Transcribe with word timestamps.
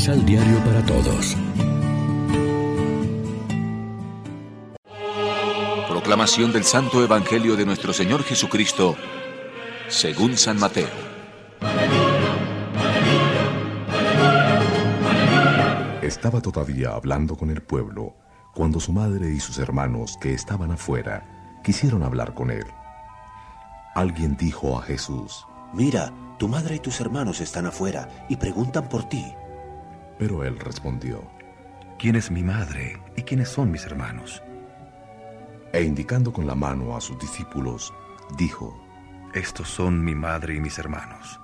Misal 0.00 0.24
Diario 0.24 0.64
para 0.64 0.82
Todos. 0.86 1.36
Proclamación 5.90 6.54
del 6.54 6.64
Santo 6.64 7.04
Evangelio 7.04 7.54
de 7.54 7.66
nuestro 7.66 7.92
Señor 7.92 8.22
Jesucristo, 8.22 8.96
según 9.88 10.38
San 10.38 10.58
Mateo. 10.58 10.88
Estaba 16.00 16.40
todavía 16.40 16.92
hablando 16.92 17.36
con 17.36 17.50
el 17.50 17.60
pueblo 17.60 18.16
cuando 18.54 18.80
su 18.80 18.94
madre 18.94 19.30
y 19.34 19.38
sus 19.38 19.58
hermanos 19.58 20.16
que 20.18 20.32
estaban 20.32 20.70
afuera 20.70 21.60
quisieron 21.62 22.02
hablar 22.02 22.32
con 22.32 22.50
él. 22.50 22.64
Alguien 23.94 24.34
dijo 24.38 24.78
a 24.78 24.82
Jesús, 24.82 25.46
Mira, 25.74 26.10
tu 26.38 26.48
madre 26.48 26.76
y 26.76 26.78
tus 26.78 27.02
hermanos 27.02 27.42
están 27.42 27.66
afuera 27.66 28.08
y 28.30 28.36
preguntan 28.36 28.88
por 28.88 29.06
ti. 29.06 29.34
Pero 30.20 30.44
él 30.44 30.58
respondió, 30.58 31.24
¿quién 31.98 32.14
es 32.14 32.30
mi 32.30 32.42
madre 32.42 33.02
y 33.16 33.22
quiénes 33.22 33.48
son 33.48 33.70
mis 33.70 33.86
hermanos? 33.86 34.42
E 35.72 35.82
indicando 35.82 36.30
con 36.30 36.46
la 36.46 36.54
mano 36.54 36.94
a 36.94 37.00
sus 37.00 37.18
discípulos, 37.18 37.94
dijo, 38.36 38.78
Estos 39.32 39.68
son 39.68 40.04
mi 40.04 40.14
madre 40.14 40.56
y 40.56 40.60
mis 40.60 40.78
hermanos. 40.78 41.40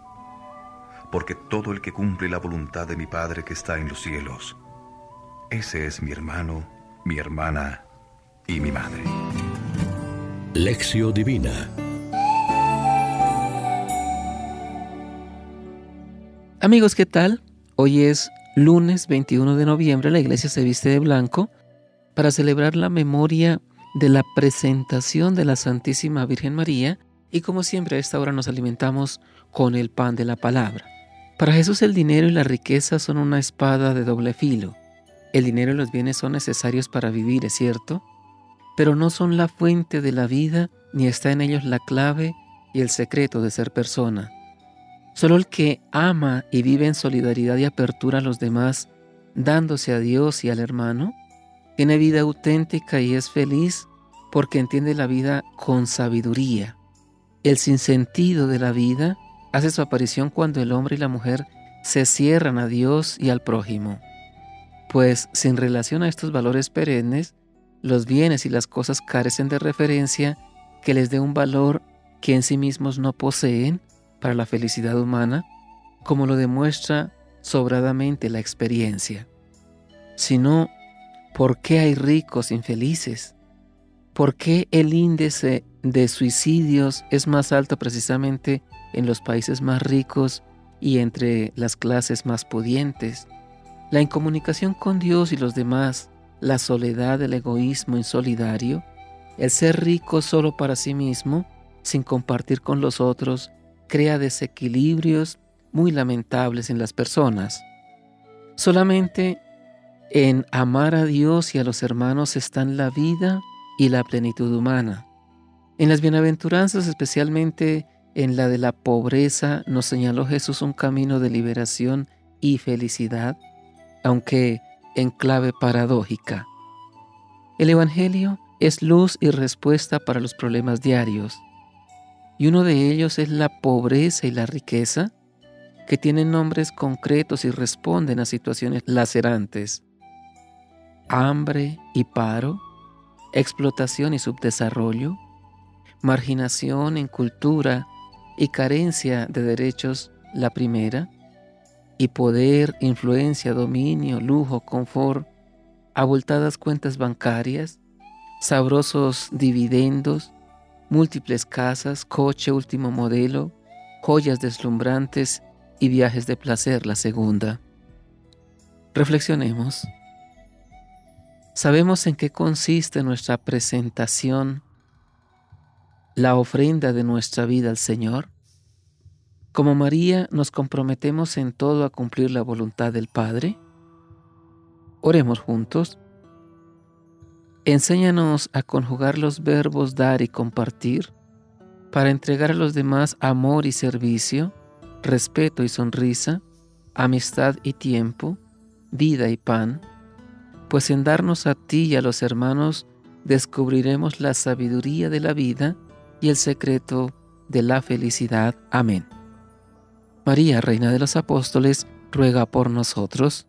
Porque 1.11 1.35
todo 1.35 1.73
el 1.73 1.81
que 1.81 1.91
cumple 1.91 2.29
la 2.29 2.39
voluntad 2.39 2.87
de 2.87 2.97
mi 2.97 3.07
Padre 3.07 3.45
que 3.45 3.55
está 3.55 3.79
en 3.79 3.89
los 3.89 4.03
cielos, 4.03 4.59
ese 5.51 5.87
es 5.87 6.03
mi 6.03 6.13
hermano, 6.13 6.69
mi 7.07 7.17
hermana 7.19 7.87
y 8.47 8.61
mi 8.61 8.73
madre. 8.73 9.05
Lección 10.53 11.15
Divina 11.15 11.71
Amigos, 16.61 16.95
¿qué 16.95 17.07
tal? 17.07 17.43
Hoy 17.77 18.03
es 18.03 18.31
lunes 18.57 19.07
21 19.07 19.55
de 19.57 19.67
noviembre, 19.67 20.11
la 20.11 20.19
iglesia 20.19 20.49
se 20.49 20.65
viste 20.65 20.89
de 20.89 20.99
blanco 20.99 21.51
para 22.15 22.31
celebrar 22.31 22.75
la 22.75 22.89
memoria 22.89 23.61
de 24.01 24.09
la 24.09 24.25
presentación 24.35 25.35
de 25.35 25.45
la 25.45 25.57
Santísima 25.57 26.25
Virgen 26.25 26.55
María 26.55 26.99
y 27.31 27.43
como 27.43 27.63
siempre 27.63 27.97
a 27.97 28.01
esta 28.01 28.19
hora 28.19 28.33
nos 28.33 28.49
alimentamos 28.49 29.21
con 29.53 29.75
el 29.75 29.91
pan 29.91 30.17
de 30.17 30.25
la 30.25 30.37
palabra. 30.37 30.87
Para 31.39 31.53
Jesús 31.53 31.83
el 31.83 31.93
dinero 31.93 32.29
y 32.29 32.31
la 32.31 32.45
riqueza 32.45 32.99
son 32.99 33.19
una 33.19 33.39
espada 33.39 33.93
de 33.93 34.05
doble 34.05 34.33
filo. 34.33 34.75
El 35.35 35.45
dinero 35.45 35.73
y 35.73 35.75
los 35.75 35.93
bienes 35.93 36.17
son 36.17 36.33
necesarios 36.33 36.89
para 36.89 37.11
vivir, 37.11 37.45
es 37.45 37.53
cierto, 37.53 38.03
pero 38.75 38.97
no 38.97 39.11
son 39.11 39.37
la 39.37 39.49
fuente 39.49 40.01
de 40.01 40.13
la 40.13 40.27
vida 40.27 40.71
ni 40.95 41.07
está 41.07 41.31
en 41.31 41.43
ellos 41.43 41.65
la 41.65 41.79
clave 41.79 42.35
y 42.73 42.81
el 42.81 42.89
secreto 42.89 43.43
de 43.43 43.51
ser 43.51 43.71
persona. 43.71 44.31
Solo 45.17 45.37
el 45.37 45.47
que 45.47 45.81
ama 45.93 46.45
y 46.53 46.61
vive 46.61 46.87
en 46.87 46.95
solidaridad 46.95 47.57
y 47.57 47.65
apertura 47.65 48.19
a 48.19 48.21
los 48.21 48.39
demás, 48.39 48.91
dándose 49.35 49.95
a 49.95 49.99
Dios 49.99 50.45
y 50.45 50.51
al 50.51 50.59
hermano, 50.59 51.15
tiene 51.75 51.97
vida 51.97 52.21
auténtica 52.21 53.01
y 53.01 53.15
es 53.15 53.31
feliz 53.31 53.89
porque 54.31 54.59
entiende 54.59 54.93
la 54.93 55.07
vida 55.07 55.43
con 55.57 55.87
sabiduría. 55.87 56.77
El 57.45 57.57
sinsentido 57.57 58.47
de 58.47 58.59
la 58.59 58.73
vida 58.73 59.17
hace 59.55 59.71
su 59.71 59.81
aparición 59.81 60.29
cuando 60.29 60.61
el 60.61 60.71
hombre 60.71 60.97
y 60.97 60.99
la 60.99 61.09
mujer 61.09 61.47
se 61.83 62.05
cierran 62.05 62.59
a 62.59 62.67
Dios 62.67 63.17
y 63.19 63.31
al 63.31 63.41
prójimo. 63.41 63.99
Pues 64.93 65.31
sin 65.33 65.57
relación 65.57 66.03
a 66.03 66.09
estos 66.11 66.31
valores 66.31 66.69
perennes, 66.69 67.35
los 67.81 68.05
bienes 68.05 68.45
y 68.45 68.51
las 68.51 68.67
cosas 68.67 69.01
carecen 69.01 69.49
de 69.49 69.59
referencia 69.59 70.37
que 70.83 70.93
les 70.93 71.09
dé 71.09 71.21
un 71.21 71.33
valor 71.33 71.81
que 72.21 72.35
en 72.35 72.43
sí 72.43 72.59
mismos 72.59 72.99
no 72.99 73.15
poseen 73.15 73.81
para 74.27 74.35
la 74.35 74.45
felicidad 74.45 74.99
humana, 74.99 75.45
como 76.03 76.27
lo 76.27 76.35
demuestra 76.35 77.13
sobradamente 77.43 78.29
la 78.29 78.41
experiencia, 78.41 79.29
sino 80.17 80.69
por 81.33 81.61
qué 81.61 81.79
hay 81.79 81.95
ricos 81.95 82.51
infelices, 82.51 83.37
por 84.15 84.35
qué 84.35 84.67
el 84.73 84.95
índice 84.95 85.65
de 85.85 86.09
suicidios 86.09 87.05
es 87.13 87.29
más 87.29 87.53
alto 87.53 87.79
precisamente 87.79 88.65
en 88.95 89.07
los 89.07 89.21
países 89.21 89.63
más 89.63 89.81
ricos 89.81 90.43
y 90.81 90.99
entre 90.99 91.53
las 91.55 91.77
clases 91.77 92.27
más 92.27 92.45
pudientes, 92.45 93.29
la 93.93 94.01
incomunicación 94.01 94.75
con 94.75 94.99
Dios 94.99 95.31
y 95.31 95.37
los 95.37 95.55
demás, 95.55 96.11
la 96.41 96.59
soledad, 96.59 97.23
el 97.23 97.33
egoísmo 97.33 97.97
insolidario, 97.97 98.83
el 99.39 99.53
ser 99.53 99.85
rico 99.85 100.21
solo 100.21 100.57
para 100.57 100.75
sí 100.75 100.95
mismo, 100.95 101.47
sin 101.83 102.03
compartir 102.03 102.61
con 102.61 102.81
los 102.81 103.01
otros 103.01 103.53
crea 103.89 104.19
desequilibrios 104.19 105.39
muy 105.73 105.91
lamentables 105.91 106.71
en 106.71 106.79
las 106.79 106.93
personas. 106.93 107.63
Solamente 108.57 109.39
en 110.11 110.47
amar 110.53 110.95
a 110.95 111.05
Dios 111.05 111.55
y 111.55 111.59
a 111.59 111.65
los 111.65 111.83
hermanos 111.83 112.37
están 112.37 112.77
la 112.77 112.91
vida 112.91 113.41
y 113.79 113.89
la 113.89 114.05
plenitud 114.05 114.55
humana. 114.55 115.07
En 115.79 115.89
las 115.89 116.01
bienaventuranzas, 116.01 116.87
especialmente 116.87 117.87
en 118.15 118.37
la 118.37 118.49
de 118.49 118.57
la 118.59 118.73
pobreza, 118.73 119.63
nos 119.67 119.85
señaló 119.85 120.25
Jesús 120.25 120.63
un 120.63 120.73
camino 120.73 121.21
de 121.21 121.29
liberación 121.29 122.09
y 122.41 122.59
felicidad, 122.59 123.37
aunque 124.03 124.61
en 124.95 125.11
clave 125.11 125.53
paradójica. 125.61 126.47
El 127.59 127.69
Evangelio 127.69 128.39
es 128.61 128.81
luz 128.81 129.19
y 129.21 129.31
respuesta 129.31 129.99
para 129.99 130.21
los 130.21 130.33
problemas 130.33 130.81
diarios 130.81 131.37
y 132.39 132.49
uno 132.49 132.65
de 132.65 132.91
ellos 132.91 133.19
es 133.19 133.29
la 133.29 133.61
pobreza 133.61 134.27
y 134.27 134.31
la 134.31 134.47
riqueza, 134.47 135.13
que 135.87 135.97
tienen 135.97 136.31
nombres 136.31 136.73
concretos 136.73 137.45
y 137.45 137.51
responden 137.51 138.19
a 138.21 138.25
situaciones 138.25 138.83
lacerantes. 138.87 139.85
Hambre 141.09 141.79
y 141.95 142.05
paro, 142.05 142.61
explotación 143.33 144.13
y 144.15 144.19
subdesarrollo, 144.19 145.17
marginación 146.03 146.97
en 146.97 147.07
cultura 147.07 147.87
y 148.37 148.49
carencia 148.49 149.27
de 149.27 149.43
derechos 149.43 150.11
la 150.35 150.51
primera, 150.51 151.09
y 151.99 152.09
poder, 152.09 152.75
influencia, 152.81 153.55
dominio, 153.55 154.21
lujo, 154.21 154.61
confort, 154.61 155.27
abultadas 155.95 156.59
cuentas 156.59 156.99
bancarias, 156.99 157.79
sabrosos 158.41 159.29
dividendos, 159.33 160.33
múltiples 160.89 161.45
casas, 161.45 162.05
coche 162.05 162.53
último 162.53 162.91
modelo, 162.91 163.53
joyas 164.03 164.41
deslumbrantes 164.41 165.43
y 165.81 165.89
viajes 165.89 166.27
de 166.27 166.37
placer 166.37 166.87
la 166.87 166.95
segunda. 166.95 167.61
Reflexionemos. 168.95 169.87
¿Sabemos 171.55 172.07
en 172.07 172.17
qué 172.17 172.31
consiste 172.31 173.03
nuestra 173.03 173.39
presentación, 173.39 174.63
la 176.15 176.37
ofrenda 176.37 176.93
de 176.93 177.03
nuestra 177.03 177.47
vida 177.47 177.71
al 177.71 177.79
Señor? 177.79 178.29
Como 179.53 179.75
María, 179.75 180.29
¿nos 180.31 180.51
comprometemos 180.51 181.39
en 181.39 181.53
todo 181.53 181.85
a 181.85 181.91
cumplir 181.91 182.31
la 182.31 182.43
voluntad 182.43 182.93
del 182.93 183.09
Padre? 183.09 183.59
Oremos 185.01 185.41
juntos. 185.41 185.99
Enséñanos 187.69 188.49
a 188.53 188.63
conjugar 188.63 189.19
los 189.19 189.43
verbos 189.43 189.97
dar 189.97 190.23
y 190.23 190.29
compartir 190.29 191.13
para 191.91 192.11
entregar 192.11 192.53
a 192.53 192.55
los 192.55 192.75
demás 192.75 193.17
amor 193.19 193.67
y 193.67 193.73
servicio, 193.73 194.55
respeto 195.03 195.65
y 195.65 195.69
sonrisa, 195.69 196.43
amistad 196.95 197.57
y 197.65 197.73
tiempo, 197.73 198.39
vida 198.93 199.31
y 199.31 199.37
pan, 199.37 199.81
pues 200.69 200.91
en 200.91 201.03
darnos 201.03 201.49
a 201.49 201.57
ti 201.57 201.87
y 201.87 201.97
a 201.97 202.03
los 202.03 202.23
hermanos 202.23 202.87
descubriremos 203.25 204.21
la 204.21 204.35
sabiduría 204.35 205.11
de 205.11 205.19
la 205.19 205.33
vida 205.33 205.77
y 206.21 206.29
el 206.29 206.37
secreto 206.37 207.13
de 207.49 207.63
la 207.63 207.83
felicidad. 207.83 208.55
Amén. 208.71 209.09
María, 210.25 210.61
Reina 210.61 210.93
de 210.93 211.01
los 211.01 211.17
Apóstoles, 211.17 211.89
ruega 212.13 212.47
por 212.47 212.71
nosotros. 212.71 213.49